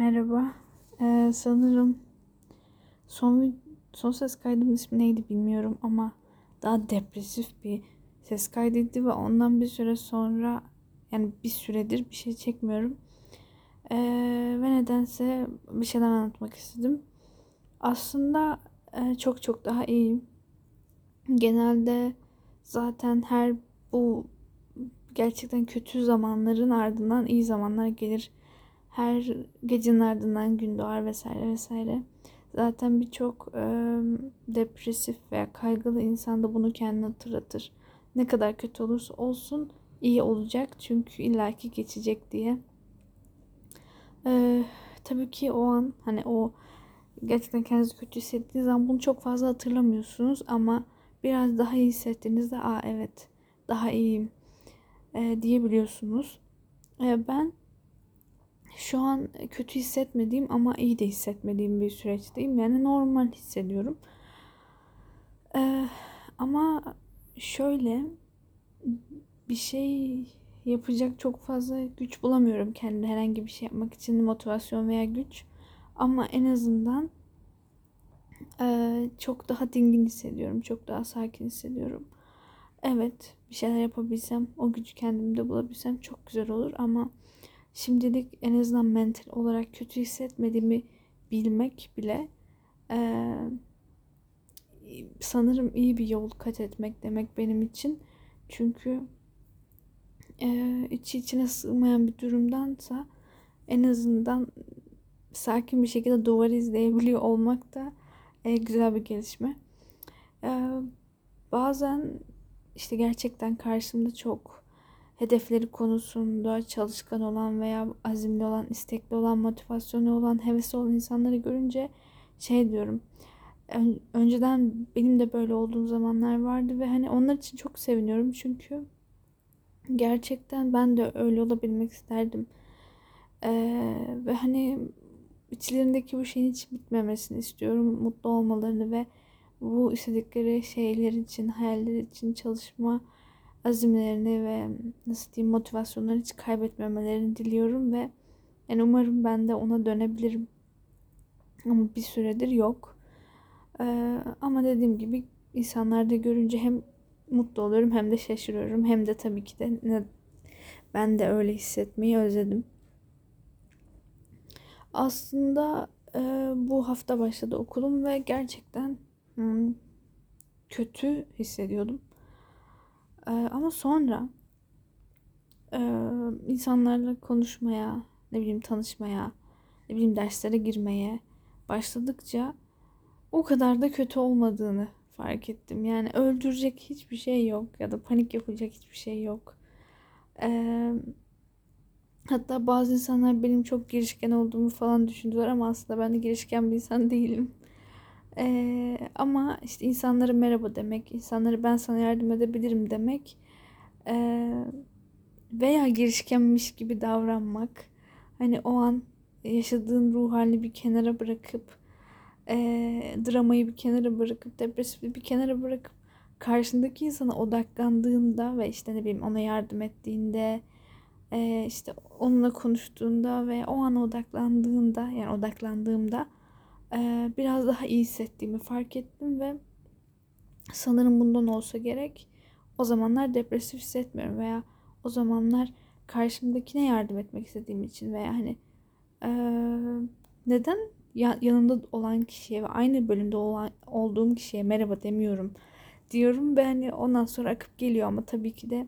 [0.00, 0.52] Merhaba.
[1.00, 1.98] Ee, sanırım
[3.06, 3.56] son
[3.92, 6.12] son ses kaydımın ismi neydi bilmiyorum ama
[6.62, 7.82] daha depresif bir
[8.22, 10.62] ses kaydıydı ve ondan bir süre sonra
[11.12, 12.96] yani bir süredir bir şey çekmiyorum.
[13.90, 13.96] Ee,
[14.62, 17.02] ve nedense bir şeyler anlatmak istedim.
[17.80, 18.60] Aslında
[18.92, 20.24] e, çok çok daha iyiyim.
[21.34, 22.12] Genelde
[22.62, 23.54] zaten her
[23.92, 24.26] bu
[25.14, 28.30] gerçekten kötü zamanların ardından iyi zamanlar gelir
[28.90, 29.36] her
[29.66, 32.02] gecenin ardından gün doğar vesaire vesaire.
[32.54, 33.62] Zaten birçok e,
[34.48, 37.72] depresif veya kaygılı insan da bunu kendine hatırlatır.
[38.16, 39.70] Ne kadar kötü olursa olsun
[40.00, 42.58] iyi olacak çünkü illaki geçecek diye.
[44.26, 44.62] E,
[45.04, 46.52] tabii ki o an hani o
[47.24, 50.84] gerçekten kendinizi kötü hissettiğiniz zaman bunu çok fazla hatırlamıyorsunuz ama
[51.24, 53.28] biraz daha iyi hissettiğinizde aa evet
[53.68, 54.30] daha iyiyim
[55.14, 56.40] e, diyebiliyorsunuz.
[57.00, 57.52] E, ben
[58.80, 62.58] şu an kötü hissetmediğim ama iyi de hissetmediğim bir süreçteyim.
[62.58, 63.98] Yani normal hissediyorum.
[65.56, 65.88] Ee,
[66.38, 66.82] ama
[67.36, 68.04] şöyle
[69.48, 70.24] bir şey
[70.64, 75.44] yapacak çok fazla güç bulamıyorum kendi herhangi bir şey yapmak için motivasyon veya güç.
[75.96, 77.10] Ama en azından
[78.60, 80.60] e, çok daha dingin hissediyorum.
[80.60, 82.04] Çok daha sakin hissediyorum.
[82.82, 87.10] Evet bir şeyler yapabilsem o gücü kendimde bulabilsem çok güzel olur ama
[87.74, 90.82] şimdilik en azından mental olarak kötü hissetmediğimi
[91.30, 92.28] bilmek bile
[92.90, 93.26] e,
[95.20, 98.02] sanırım iyi bir yol kat etmek demek benim için.
[98.48, 99.00] Çünkü
[100.42, 103.06] e, içi içine sığmayan bir durumdansa
[103.68, 104.46] en azından
[105.32, 107.92] sakin bir şekilde duvar izleyebiliyor olmak da
[108.44, 109.56] e, güzel bir gelişme.
[110.44, 110.70] E,
[111.52, 112.20] bazen
[112.76, 114.59] işte gerçekten karşımda çok
[115.20, 121.90] hedefleri konusunda çalışkan olan veya azimli olan, istekli olan, motivasyonu olan, hevesi olan insanları görünce
[122.38, 123.02] şey diyorum.
[124.14, 128.84] Önceden benim de böyle olduğum zamanlar vardı ve hani onlar için çok seviniyorum çünkü
[129.96, 132.46] gerçekten ben de öyle olabilmek isterdim.
[133.44, 134.78] Ee, ve hani
[135.50, 138.02] içlerindeki bu şeyin hiç bitmemesini istiyorum.
[138.02, 139.06] Mutlu olmalarını ve
[139.60, 143.00] bu istedikleri şeyler için, hayaller için çalışma
[143.64, 144.68] azimlerini ve
[145.06, 148.10] nasıl diyeyim motivasyonlarını hiç kaybetmemelerini diliyorum ve
[148.68, 150.48] yani umarım ben de ona dönebilirim.
[151.64, 152.96] Ama bir süredir yok.
[153.80, 156.82] Ee, ama dediğim gibi insanlarda görünce hem
[157.30, 158.84] mutlu oluyorum hem de şaşırıyorum.
[158.84, 160.02] Hem de tabii ki de ne,
[160.94, 162.64] ben de öyle hissetmeyi özledim.
[164.92, 166.20] Aslında e,
[166.56, 168.98] bu hafta başladı okulum ve gerçekten
[169.34, 169.74] hmm,
[170.68, 172.00] kötü hissediyordum.
[173.30, 174.28] Ee, ama sonra
[175.72, 175.78] e,
[176.46, 178.02] insanlarla konuşmaya,
[178.32, 179.32] ne bileyim tanışmaya,
[179.88, 181.20] ne bileyim derslere girmeye
[181.68, 182.54] başladıkça
[183.32, 185.84] o kadar da kötü olmadığını fark ettim.
[185.84, 189.56] Yani öldürecek hiçbir şey yok ya da panik yapacak hiçbir şey yok.
[190.42, 190.92] Ee,
[192.28, 196.76] hatta bazı insanlar benim çok girişken olduğumu falan düşündüler ama aslında ben de girişken bir
[196.76, 197.50] insan değilim.
[198.38, 203.36] Ee, ama işte insanlara merhaba demek, insanlara ben sana yardım edebilirim demek
[204.08, 204.64] ee,
[205.52, 207.70] veya girişkenmiş gibi davranmak.
[208.38, 209.02] Hani o an
[209.44, 211.78] yaşadığın ruh halini bir kenara bırakıp
[212.48, 212.56] e,
[213.26, 215.92] dramayı bir kenara bırakıp depresifi bir kenara bırakıp
[216.38, 220.60] karşındaki insana odaklandığında ve işte ne bileyim ona yardım ettiğinde
[221.66, 226.26] işte onunla konuştuğunda ve o ana odaklandığında yani odaklandığımda
[227.36, 229.56] biraz daha iyi hissettiğimi fark ettim ve
[230.72, 232.28] sanırım bundan olsa gerek.
[232.78, 234.62] O zamanlar depresif hissetmiyorum veya
[235.04, 235.72] o zamanlar
[236.06, 238.56] karşımdakine yardım etmek istediğim için veya hani
[239.22, 239.30] e,
[240.46, 240.78] neden
[241.14, 245.52] yanımda olan kişiye ve aynı bölümde olan olduğum kişiye merhaba demiyorum
[246.10, 248.86] diyorum ve hani ondan sonra akıp geliyor ama tabii ki de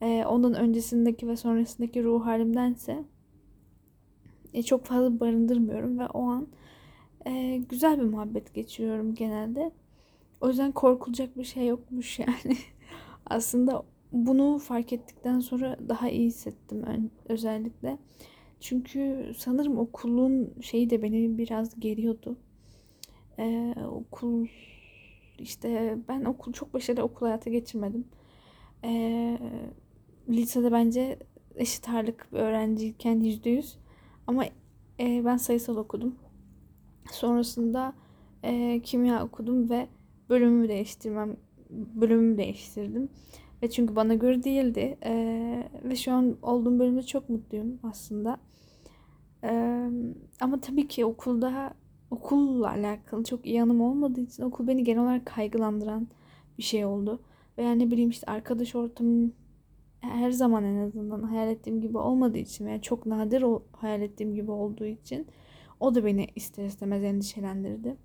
[0.00, 3.04] e, ondan öncesindeki ve sonrasındaki ruh halimdense
[4.54, 6.48] e, çok fazla barındırmıyorum ve o an
[7.26, 9.70] e, güzel bir muhabbet geçiriyorum genelde.
[10.40, 12.56] O yüzden korkulacak bir şey yokmuş yani.
[13.26, 13.82] Aslında
[14.12, 17.98] bunu fark ettikten sonra daha iyi hissettim özellikle.
[18.60, 22.36] Çünkü sanırım okulun şeyi de beni biraz geriyordu.
[23.38, 24.46] Ee, okul
[25.38, 28.04] işte ben okul çok başarılı okul hayatı geçirmedim.
[28.84, 29.38] Ee,
[30.28, 31.18] lisede bence
[31.56, 33.78] eşit ağırlık öğrenciyken yüzde yüz.
[34.26, 34.44] Ama
[35.00, 36.14] e, ben sayısal okudum.
[37.12, 37.92] Sonrasında
[38.42, 39.88] e, kimya okudum ve
[40.28, 41.36] bölümümü değiştirmem
[41.70, 43.08] bölümümü değiştirdim.
[43.62, 44.98] Ve çünkü bana göre değildi.
[45.04, 45.12] E,
[45.84, 48.40] ve şu an olduğum bölümde çok mutluyum aslında.
[49.44, 49.50] E,
[50.40, 51.74] ama tabii ki okulda
[52.10, 56.08] okulla alakalı çok iyi anım olmadığı için okul beni genel olarak kaygılandıran
[56.58, 57.20] bir şey oldu.
[57.58, 59.32] Veya ne bileyim işte arkadaş ortamım
[60.00, 64.34] her zaman en azından hayal ettiğim gibi olmadığı için veya çok nadir o hayal ettiğim
[64.34, 65.26] gibi olduğu için
[65.80, 67.96] o da beni ister istemez endişelendirdi.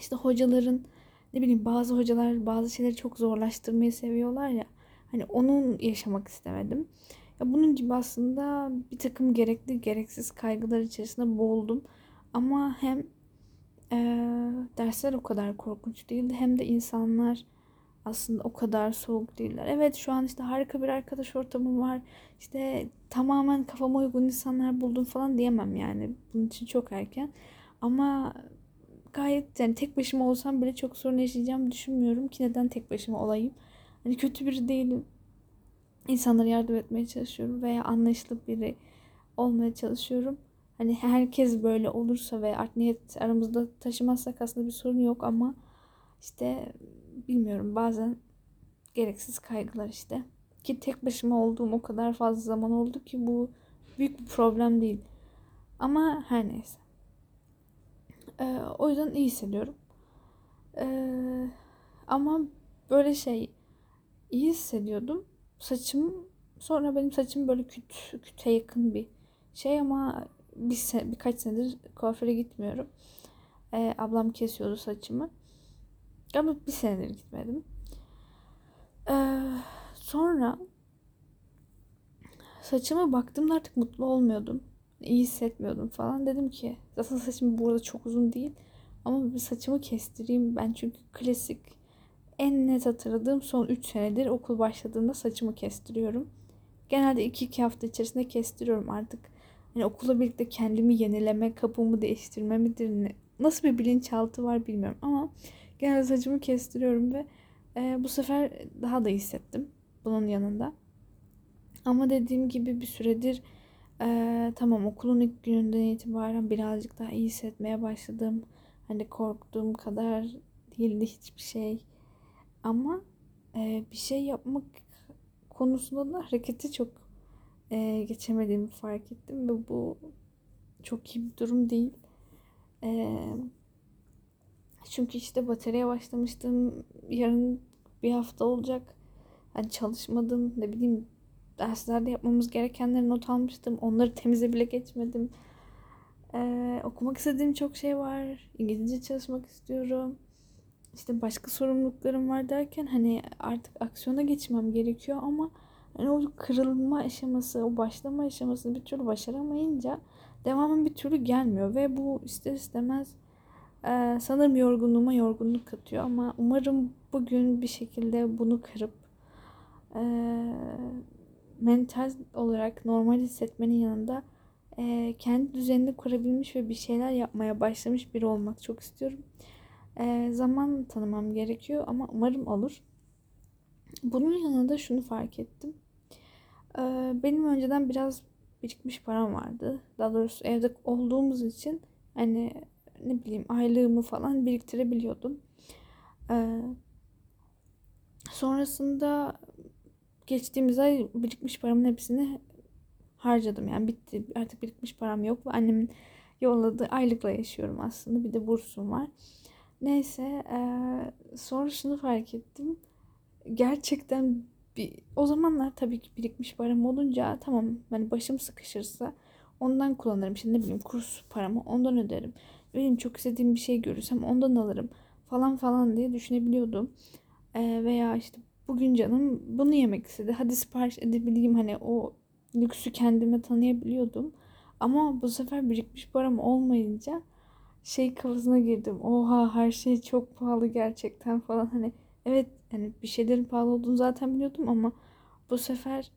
[0.00, 0.84] İşte hocaların
[1.34, 4.64] ne bileyim bazı hocalar bazı şeyleri çok zorlaştırmayı seviyorlar ya.
[5.10, 6.88] Hani onun yaşamak istemedim.
[7.40, 11.82] Ya bunun gibi aslında bir takım gerekli gereksiz kaygılar içerisinde boğuldum.
[12.32, 12.98] Ama hem
[13.92, 13.96] e,
[14.78, 17.44] dersler o kadar korkunç değildi hem de insanlar
[18.06, 19.66] aslında o kadar soğuk değiller.
[19.66, 22.00] Evet şu an işte harika bir arkadaş ortamım var.
[22.40, 26.10] İşte tamamen kafama uygun insanlar buldum falan diyemem yani.
[26.34, 27.32] Bunun için çok erken.
[27.80, 28.34] Ama
[29.12, 33.54] gayet yani tek başıma olsam bile çok sorun yaşayacağımı düşünmüyorum ki neden tek başıma olayım.
[34.04, 35.04] Hani kötü biri değilim.
[36.08, 38.76] İnsanlara yardım etmeye çalışıyorum veya anlayışlı biri
[39.36, 40.38] olmaya çalışıyorum.
[40.78, 45.54] Hani herkes böyle olursa ve art niyet aramızda taşımazsak aslında bir sorun yok ama
[46.20, 46.72] işte
[47.28, 48.16] bilmiyorum bazen
[48.94, 50.22] gereksiz kaygılar işte.
[50.64, 53.50] Ki tek başıma olduğum o kadar fazla zaman oldu ki bu
[53.98, 55.00] büyük bir problem değil.
[55.78, 56.78] Ama her neyse.
[58.40, 59.74] Ee, o yüzden iyi hissediyorum.
[60.76, 61.50] Ee,
[62.06, 62.40] ama
[62.90, 63.50] böyle şey
[64.30, 65.24] iyi hissediyordum.
[65.58, 66.26] Saçım
[66.58, 69.08] sonra benim saçım böyle küt, küte yakın bir
[69.54, 72.86] şey ama bir se birkaç senedir kuaföre gitmiyorum.
[73.74, 75.30] Ee, ablam kesiyordu saçımı.
[76.34, 77.64] Ama bir senedir gitmedim.
[79.10, 79.40] Ee,
[79.94, 80.58] sonra
[82.62, 84.60] saçıma baktığımda artık mutlu olmuyordum.
[85.00, 86.26] İyi hissetmiyordum falan.
[86.26, 88.52] Dedim ki zaten saçım bu arada çok uzun değil.
[89.04, 91.58] Ama saçımı kestireyim ben çünkü klasik
[92.38, 96.30] en net hatırladığım son 3 senedir okul başladığında saçımı kestiriyorum.
[96.88, 99.20] Genelde 2-2 hafta içerisinde kestiriyorum artık.
[99.74, 103.12] Yani okula birlikte kendimi yenileme, kapımı değiştirme midir?
[103.40, 105.28] Nasıl bir bilinçaltı var bilmiyorum ama
[105.78, 107.26] genelde saçımı kestiriyorum ve
[107.76, 108.52] e, bu sefer
[108.82, 109.68] daha da hissettim
[110.04, 110.72] bunun yanında.
[111.84, 113.42] Ama dediğim gibi bir süredir
[114.00, 118.42] e, tamam okulun ilk gününden itibaren birazcık daha iyi hissetmeye başladım.
[118.88, 120.26] Hani korktuğum kadar
[120.78, 121.84] değildi hiçbir şey.
[122.62, 123.00] Ama
[123.56, 124.64] e, bir şey yapmak
[125.50, 126.88] konusunda da hareketi çok
[127.70, 129.98] e, geçemediğimi fark ettim ve bu
[130.82, 131.92] çok iyi bir durum değil.
[132.84, 133.18] E,
[134.90, 136.84] çünkü işte bataryaya başlamıştım.
[137.08, 137.60] Yarın
[138.02, 138.94] bir hafta olacak.
[139.52, 140.54] Hani çalışmadım.
[140.56, 141.06] Ne bileyim
[141.58, 143.78] derslerde yapmamız gerekenleri not almıştım.
[143.80, 145.30] Onları temize bile geçmedim.
[146.34, 148.50] Ee, okumak istediğim çok şey var.
[148.58, 150.18] İngilizce çalışmak istiyorum.
[150.94, 155.50] İşte başka sorumluluklarım var derken hani artık aksiyona geçmem gerekiyor ama
[155.96, 160.00] hani o kırılma aşaması, o başlama aşamasını bir türlü başaramayınca
[160.44, 163.14] devamın bir türlü gelmiyor ve bu ister istemez
[163.86, 168.94] e, sanırım yorgunluğuma yorgunluk katıyor ama umarım bugün bir şekilde bunu kırıp
[169.94, 170.02] e,
[171.60, 174.22] mental olarak normal hissetmenin yanında
[174.78, 179.18] e, kendi düzenini kurabilmiş ve bir şeyler yapmaya başlamış biri olmak çok istiyorum.
[179.96, 182.82] E, zaman tanımam gerekiyor ama umarım olur.
[184.02, 185.74] Bunun yanında şunu fark ettim.
[186.78, 186.82] E,
[187.22, 188.22] benim önceden biraz
[188.62, 189.80] birikmiş param vardı.
[189.98, 191.80] Daha doğrusu evde olduğumuz için
[192.14, 192.52] hani
[193.04, 195.40] ne bileyim aylığımı falan biriktirebiliyordum.
[196.30, 196.60] Ee,
[198.30, 199.40] sonrasında
[200.26, 202.40] geçtiğimiz ay birikmiş paramın hepsini
[203.16, 203.68] harcadım.
[203.68, 204.24] Yani bitti.
[204.34, 205.90] Artık birikmiş param yok ve annemin
[206.40, 208.24] yolladığı aylıkla yaşıyorum aslında.
[208.24, 209.08] Bir de bursum var.
[209.80, 210.22] Neyse
[210.52, 210.58] e,
[211.36, 212.76] sonra şunu fark ettim.
[213.54, 214.42] Gerçekten
[214.76, 219.14] bir, o zamanlar tabii ki birikmiş param olunca tamam hani başım sıkışırsa
[219.60, 220.34] ondan kullanırım.
[220.34, 222.34] İşte ne bileyim kurs paramı ondan öderim.
[222.74, 224.88] Benim çok istediğim bir şey görürsem ondan alırım
[225.30, 226.90] falan falan diye düşünebiliyordum.
[227.54, 230.32] E, veya işte bugün canım bunu yemek istedi.
[230.32, 232.12] Hadi sipariş edebileyim hani o
[232.54, 234.32] lüksü kendime tanıyabiliyordum.
[234.80, 237.22] Ama bu sefer birikmiş param olmayınca
[237.82, 239.00] şey kafasına girdim.
[239.02, 241.66] Oha her şey çok pahalı gerçekten falan.
[241.66, 241.92] Hani
[242.26, 244.92] evet hani bir şeylerin pahalı olduğunu zaten biliyordum ama
[245.50, 246.10] bu sefer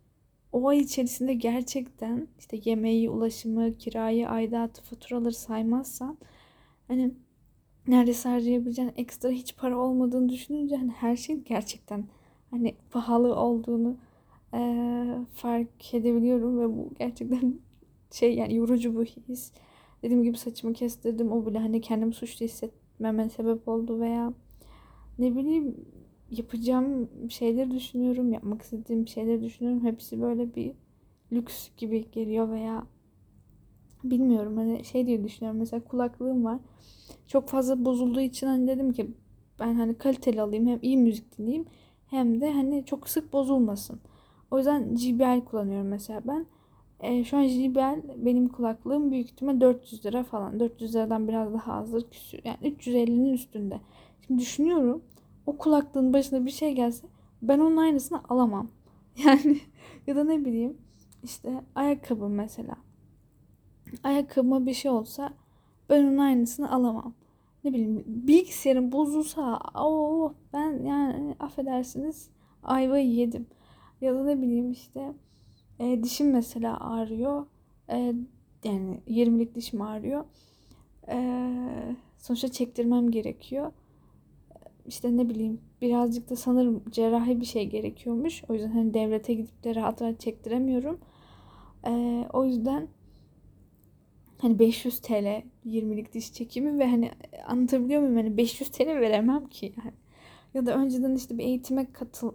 [0.52, 6.18] o ay içerisinde gerçekten işte yemeği, ulaşımı, kirayı, aidatı, faturaları saymazsan
[6.90, 7.14] hani
[7.88, 12.06] neredeyse harcayabileceğin ekstra hiç para olmadığını düşününce hani her şey gerçekten
[12.52, 13.98] hani pahalı olduğunu
[14.54, 14.60] e,
[15.34, 17.60] fark edebiliyorum ve bu gerçekten
[18.12, 19.52] şey yani yorucu bu his.
[20.04, 24.34] Dediğim gibi saçımı kestirdim o bile hani kendimi suçlu hissetmeme sebep oldu veya
[25.20, 25.76] ne bileyim
[26.32, 29.86] yapacağım şeyleri düşünüyorum, yapmak istediğim şeyleri düşünüyorum.
[29.86, 30.72] Hepsi böyle bir
[31.32, 32.84] lüks gibi geliyor veya
[34.04, 36.60] bilmiyorum hani şey diye düşünüyorum mesela kulaklığım var.
[37.28, 39.12] Çok fazla bozulduğu için hani dedim ki
[39.60, 41.66] ben hani kaliteli alayım hem iyi müzik dinleyeyim
[42.08, 44.00] hem de hani çok sık bozulmasın.
[44.52, 46.46] O yüzden JBL kullanıyorum mesela ben.
[47.00, 50.60] E, şu an JBL benim kulaklığım büyük ihtimal 400 lira falan.
[50.60, 52.10] 400 liradan biraz daha azdır.
[52.12, 52.42] Küsür.
[52.44, 53.80] Yani 350'nin üstünde.
[54.28, 55.02] Şimdi düşünüyorum
[55.46, 57.08] o kulaklığın başına bir şey gelse
[57.42, 58.70] ben onun aynısını alamam.
[59.26, 59.60] Yani
[60.08, 60.78] ya da ne bileyim
[61.24, 62.76] işte ayakkabı mesela.
[64.04, 65.34] Ayakkabıma bir şey olsa
[65.90, 67.14] ben onun aynısını alamam.
[67.64, 72.30] Ne bileyim bilgisayarım bozulsa o ben yani affedersiniz
[72.64, 73.48] ayvayı yedim.
[74.02, 75.14] Ya da ne bileyim işte
[75.80, 77.46] e, dişim mesela ağrıyor.
[77.90, 78.14] E,
[78.64, 80.26] yani 20'lik dişim ağrıyor.
[81.08, 81.40] E,
[82.18, 83.72] sonuçta çektirmem gerekiyor.
[84.86, 88.44] İşte ne bileyim birazcık da sanırım cerrahi bir şey gerekiyormuş.
[88.50, 91.00] O yüzden hani devlete gidip de rahat rahat çektiremiyorum.
[91.88, 92.88] E, o yüzden
[94.42, 97.12] hani 500 TL 20'lik diş çekimi ve hani
[97.48, 98.16] anlatabiliyor muyum?
[98.16, 99.94] Hani 500 TL veremem ki yani.
[100.54, 102.32] Ya da önceden işte bir eğitime katıl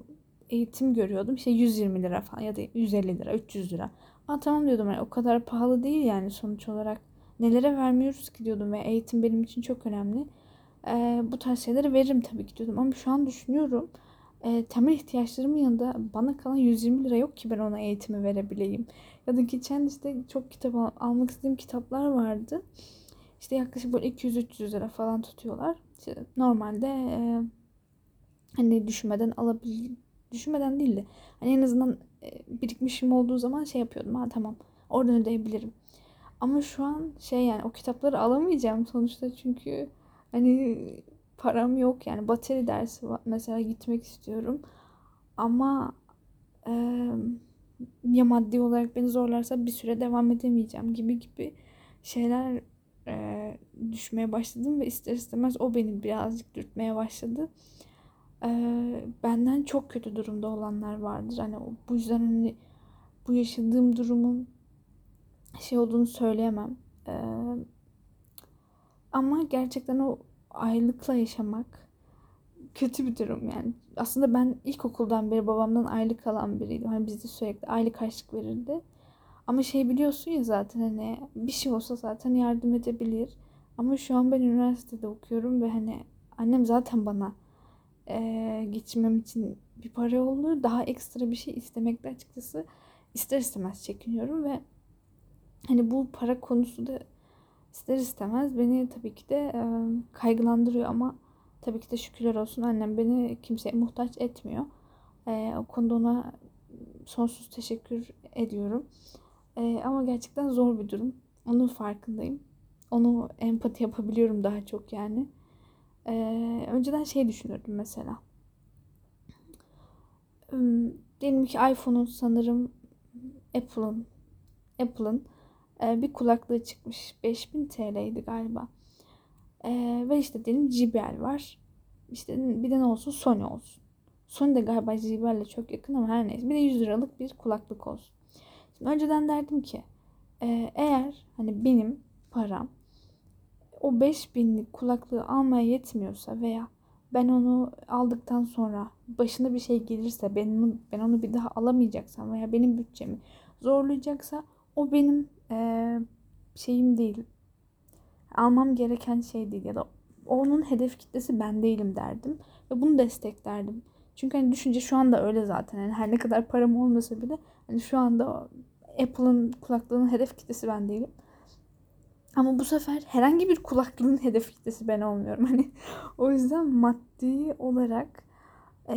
[0.50, 1.34] eğitim görüyordum.
[1.34, 3.90] İşte 120 lira falan ya da 150 lira, 300 lira.
[4.28, 7.00] Aa tamam diyordum yani o kadar pahalı değil yani sonuç olarak.
[7.40, 10.24] Nelere vermiyoruz ki diyordum ve eğitim benim için çok önemli.
[10.88, 13.90] Ee, bu tarz şeyleri veririm tabii ki diyordum ama şu an düşünüyorum.
[14.44, 18.86] E, temel ihtiyaçlarımın yanında bana kalan 120 lira yok ki ben ona eğitimi verebileyim.
[19.26, 22.62] Ya da geçen işte çok kitap al- almak istediğim kitaplar vardı.
[23.40, 25.76] İşte yaklaşık böyle 200-300 lira falan tutuyorlar.
[25.98, 27.42] İşte normalde e,
[28.56, 29.90] hani düşünmeden alabil
[30.32, 31.04] düşünmeden değil de
[31.40, 34.14] hani en azından e, birikmişim olduğu zaman şey yapıyordum.
[34.14, 34.56] Ha tamam
[34.90, 35.72] oradan ödeyebilirim.
[36.40, 39.90] Ama şu an şey yani o kitapları alamayacağım sonuçta çünkü
[40.32, 40.78] hani
[41.38, 44.62] param yok yani bateri dersi mesela gitmek istiyorum.
[45.38, 45.92] Ama
[46.68, 46.72] e,
[48.04, 51.54] ya maddi olarak beni zorlarsa bir süre devam edemeyeceğim gibi gibi
[52.02, 52.60] şeyler
[53.06, 53.58] e,
[53.92, 57.48] düşmeye başladım ve ister istemez o beni birazcık dürtmeye başladı
[58.44, 58.48] e,
[59.22, 61.38] benden çok kötü durumda olanlar vardır.
[61.38, 61.56] Hani
[61.88, 62.56] bu yüzden hani
[63.26, 64.48] bu yaşadığım durumun
[65.60, 66.76] şey olduğunu söyleyemem.
[67.08, 67.12] E,
[69.12, 70.18] ama gerçekten o
[70.50, 71.83] aylıkla yaşamak
[72.74, 73.72] kötü bir durum yani.
[73.96, 76.88] Aslında ben ilkokuldan beri babamdan aylık alan biriydim.
[76.88, 78.80] Hani bizde sürekli aylık harçlık verirdi.
[79.46, 83.36] Ama şey biliyorsun ya zaten hani bir şey olsa zaten yardım edebilir.
[83.78, 86.04] Ama şu an ben üniversitede okuyorum ve hani
[86.38, 87.32] annem zaten bana
[88.08, 90.62] e, geçinmem için bir para oldu.
[90.62, 92.66] Daha ekstra bir şey istemekte açıkçası
[93.14, 94.60] ister istemez çekiniyorum ve
[95.68, 96.98] hani bu para konusu da
[97.72, 99.62] ister istemez beni tabii ki de e,
[100.12, 101.14] kaygılandırıyor ama
[101.64, 104.64] tabii ki de şükürler olsun annem beni kimseye muhtaç etmiyor.
[105.26, 106.32] E, o konuda ona
[107.06, 108.86] sonsuz teşekkür ediyorum.
[109.56, 111.14] E, ama gerçekten zor bir durum.
[111.46, 112.40] Onun farkındayım.
[112.90, 115.26] Onu empati yapabiliyorum daha çok yani.
[116.06, 118.18] Ee, önceden şey düşünürdüm mesela.
[120.48, 120.90] Hmm,
[121.20, 122.72] diyelim ki iPhone'un sanırım
[123.56, 124.06] Apple'ın
[124.82, 125.24] Apple'ın
[125.82, 127.14] e, bir kulaklığı çıkmış.
[127.22, 128.68] 5000 TL'ydi galiba.
[129.64, 131.58] E, ve işte diyelim JBL var.
[132.10, 133.82] İşte bir de ne olsun Sony olsun.
[134.26, 136.50] Sony de galiba JBL ile çok yakın ama her neyse.
[136.50, 138.14] Bir de 100 liralık bir kulaklık olsun.
[138.78, 139.82] Şimdi önceden derdim ki
[140.42, 142.68] e, eğer hani benim param
[143.80, 146.68] o 5000'lik kulaklığı almaya yetmiyorsa veya
[147.14, 152.32] ben onu aldıktan sonra başına bir şey gelirse ben onu, ben onu bir daha alamayacaksam
[152.32, 153.18] veya benim bütçemi
[153.60, 154.44] zorlayacaksa
[154.76, 155.98] o benim e,
[156.54, 157.24] şeyim değil.
[158.34, 159.84] Almam gereken şey değil ya da
[160.26, 162.38] onun hedef kitlesi ben değilim derdim
[162.70, 163.82] ve bunu desteklerdim.
[164.16, 165.78] Çünkü hani düşünce şu anda öyle zaten.
[165.78, 168.48] Yani her ne kadar param olmasa bile hani şu anda
[169.02, 171.10] Apple'ın kulaklığının hedef kitlesi ben değilim.
[172.36, 175.46] Ama bu sefer herhangi bir kulaklığın hedef kitlesi ben olmuyorum.
[175.50, 175.70] Hani
[176.18, 178.24] o yüzden maddi olarak
[178.88, 178.96] ee,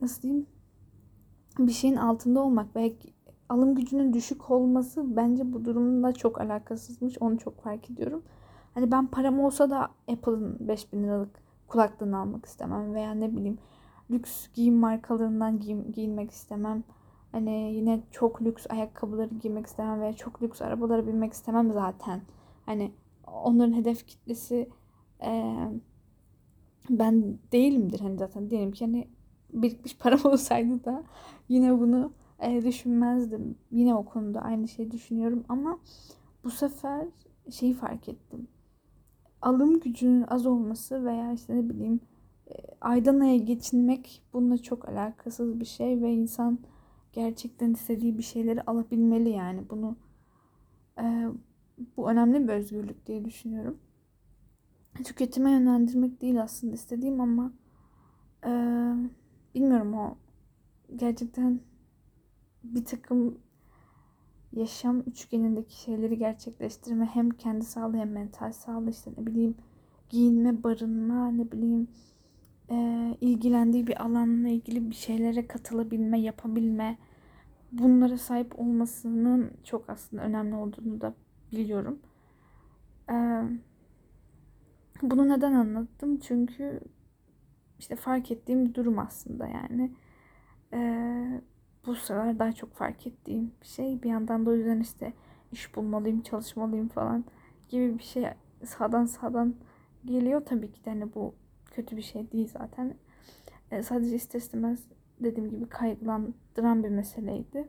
[0.00, 0.46] nasıl diyeyim
[1.58, 2.92] bir şeyin altında olmak ve
[3.48, 7.18] alım gücünün düşük olması bence bu durumla çok alakasızmış.
[7.20, 8.22] Onu çok fark ediyorum.
[8.74, 11.30] Hani ben param olsa da Apple'ın 5000 liralık
[11.68, 13.58] kulaklığını almak istemem veya ne bileyim
[14.10, 16.84] lüks giyim markalarından giyim, giyinmek istemem
[17.34, 22.20] Hani yine çok lüks ayakkabıları giymek istemem veya çok lüks arabalara binmek istemem zaten.
[22.66, 22.92] Hani
[23.26, 24.68] onların hedef kitlesi
[25.24, 25.54] e,
[26.90, 29.08] ben değilimdir hani zaten diyelim ki hani
[29.52, 31.04] birikmiş param olsaydı da
[31.48, 33.58] yine bunu e, düşünmezdim.
[33.70, 35.78] Yine o konuda aynı şeyi düşünüyorum ama
[36.44, 37.06] bu sefer
[37.50, 38.48] şeyi fark ettim.
[39.42, 42.00] Alım gücünün az olması veya işte ne bileyim
[42.46, 46.58] e, aydan aya geçinmek bununla çok alakasız bir şey ve insan
[47.12, 49.70] gerçekten istediği bir şeyleri alabilmeli yani.
[49.70, 49.96] Bunu
[50.98, 51.26] Ee,
[51.96, 53.78] bu önemli bir özgürlük diye düşünüyorum.
[55.04, 57.52] Tüketime yönlendirmek değil aslında istediğim ama
[58.46, 58.50] e,
[59.54, 60.16] bilmiyorum o
[60.96, 61.60] gerçekten
[62.64, 63.38] bir takım
[64.52, 69.54] yaşam üçgenindeki şeyleri gerçekleştirme hem kendi sağlığı hem mental sağlığı işte ne bileyim
[70.10, 71.88] giyinme, barınma, ne bileyim
[72.70, 72.76] e,
[73.20, 76.98] ilgilendiği bir alanla ilgili bir şeylere katılabilme, yapabilme
[77.72, 81.14] bunlara sahip olmasının çok aslında önemli olduğunu da
[81.52, 81.98] biliyorum.
[83.10, 83.14] E,
[85.02, 86.18] bunu neden anlattım?
[86.18, 86.80] Çünkü
[87.78, 89.92] işte fark ettiğim bir durum aslında yani.
[90.72, 90.80] E,
[91.86, 94.02] bu sıralar daha çok fark ettiğim bir şey.
[94.02, 95.12] Bir yandan da o yüzden işte
[95.52, 97.24] iş bulmalıyım, çalışmalıyım falan
[97.68, 98.24] gibi bir şey
[98.64, 99.54] sağdan sağdan
[100.04, 100.42] geliyor.
[100.46, 101.34] Tabii ki de hani bu
[101.70, 102.94] kötü bir şey değil zaten.
[103.70, 104.84] E, sadece ister istemez
[105.20, 107.68] dediğim gibi kaygılandıran bir meseleydi.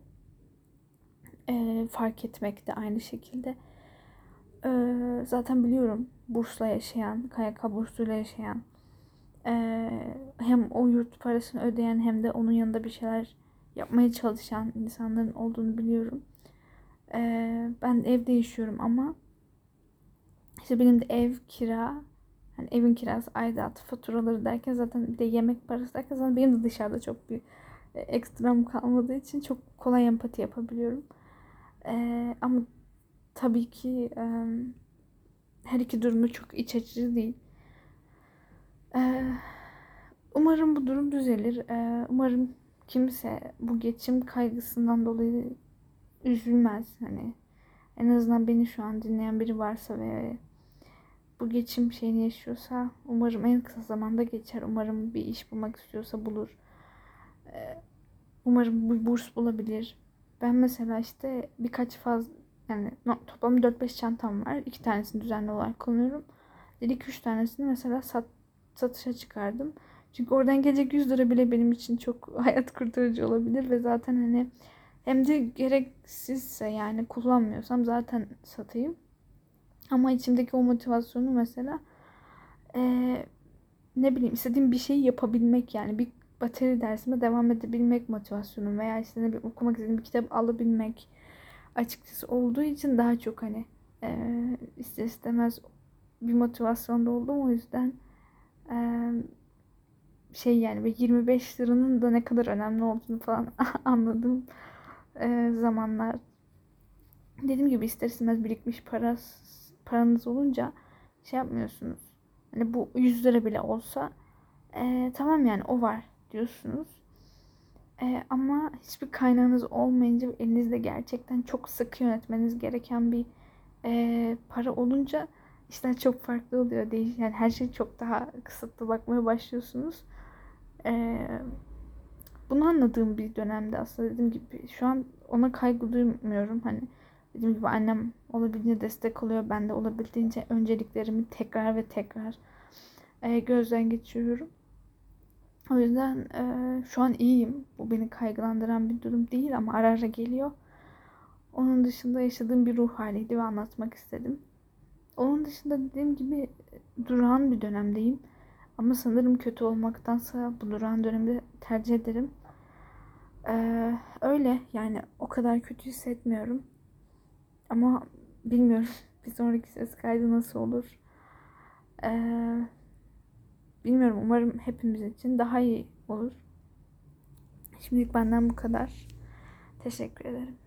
[1.50, 3.56] E, fark etmek de aynı şekilde.
[4.66, 4.72] E,
[5.28, 8.64] zaten biliyorum bursla yaşayan, KYK bursuyla yaşayan
[9.46, 9.90] e,
[10.38, 13.36] hem o yurt parasını ödeyen hem de onun yanında bir şeyler
[13.76, 16.22] yapmaya çalışan insanların olduğunu biliyorum.
[17.14, 19.16] Ee, ben evde yaşıyorum ama
[20.62, 22.04] işte benim de ev kira
[22.58, 26.64] hani evin kirası, aidat, faturaları derken zaten bir de yemek parası derken zaten benim de
[26.64, 27.42] dışarıda çok bir
[27.96, 31.04] e, ekstram kalmadığı için çok kolay empati yapabiliyorum.
[31.86, 32.62] Ee, ama
[33.34, 34.46] tabii ki e,
[35.64, 37.38] her iki durumda çok iç açıcı değil.
[38.96, 39.24] Ee,
[40.34, 41.70] umarım bu durum düzelir.
[41.70, 42.56] Ee, umarım
[42.88, 45.54] kimse bu geçim kaygısından dolayı
[46.24, 46.96] üzülmez.
[47.00, 47.34] Hani
[47.98, 50.38] en azından beni şu an dinleyen biri varsa ve
[51.40, 54.62] bu geçim şeyini yaşıyorsa umarım en kısa zamanda geçer.
[54.62, 56.58] Umarım bir iş bulmak istiyorsa bulur.
[57.54, 57.82] Ee,
[58.46, 59.98] umarım bir burs bulabilir.
[60.42, 62.28] Ben mesela işte birkaç faz
[62.70, 62.92] yani
[63.28, 64.58] toplam 4-5 çantam var.
[64.66, 66.26] İki tanesini düzenli olarak kullanıyorum.
[66.82, 68.26] İki üç tanesini mesela sat,
[68.76, 69.74] satışa çıkardım.
[70.16, 74.48] Çünkü oradan gelecek 100 lira bile benim için çok hayat kurtarıcı olabilir ve zaten hani
[75.06, 78.96] hem de gereksizse yani kullanmıyorsam zaten satayım.
[79.92, 81.80] Ama içimdeki o motivasyonu mesela
[82.76, 83.26] ee,
[83.96, 86.08] ne bileyim istediğim bir şeyi yapabilmek yani bir
[86.42, 91.10] bateri dersime devam edebilmek motivasyonum veya işte ne bileyim okumak istediğim bir kitap alabilmek
[91.76, 93.66] açıkçası olduğu için daha çok hani
[94.04, 94.18] e,
[94.78, 95.60] ister istemez
[96.22, 97.94] bir motivasyonda oldum o yüzden
[98.72, 98.78] e,
[100.36, 103.48] şey yani ve 25 liranın da ne kadar önemli olduğunu falan
[103.86, 104.46] anladığım
[105.20, 106.16] e, zamanlar.
[107.42, 109.18] Dediğim gibi ister istemez birikmiş para,
[109.86, 110.74] paranız olunca
[111.24, 112.00] şey yapmıyorsunuz.
[112.54, 114.12] Hani bu 100 lira bile olsa
[114.76, 116.88] e, tamam yani o var diyorsunuz.
[118.02, 123.26] E, ama hiçbir kaynağınız olmayınca elinizde gerçekten çok sıkı yönetmeniz gereken bir
[123.86, 125.28] e, para olunca
[125.70, 126.92] işler çok farklı oluyor.
[126.92, 127.16] Değil.
[127.18, 130.04] Yani her şey çok daha kısıtlı bakmaya başlıyorsunuz.
[130.86, 131.28] Ee,
[132.50, 136.60] bunu anladığım bir dönemde aslında dediğim gibi şu an ona kaygı duymuyorum.
[136.60, 136.82] Hani
[137.36, 139.50] dediğim gibi annem olabildiğince destek oluyor.
[139.50, 142.36] Ben de olabildiğince önceliklerimi tekrar ve tekrar
[143.22, 144.50] e, gözden geçiriyorum.
[145.72, 147.66] O yüzden e, şu an iyiyim.
[147.78, 150.52] Bu beni kaygılandıran bir durum değil ama ara ara geliyor.
[151.54, 154.40] Onun dışında yaşadığım bir ruh haliydi ve anlatmak istedim.
[155.18, 156.50] Onun dışında dediğim gibi
[157.08, 158.20] durağan bir dönemdeyim.
[158.78, 162.32] Ama sanırım kötü olmaktansa bu duran dönemde tercih ederim.
[163.48, 166.64] Ee, öyle yani o kadar kötü hissetmiyorum.
[167.70, 168.04] Ama
[168.46, 168.88] bilmiyorum
[169.26, 170.86] bir sonraki ses kaydı nasıl olur.
[172.04, 172.68] Ee,
[173.86, 176.32] bilmiyorum umarım hepimiz için daha iyi olur.
[177.80, 179.08] Şimdilik benden bu kadar.
[179.84, 180.58] Teşekkür ederim.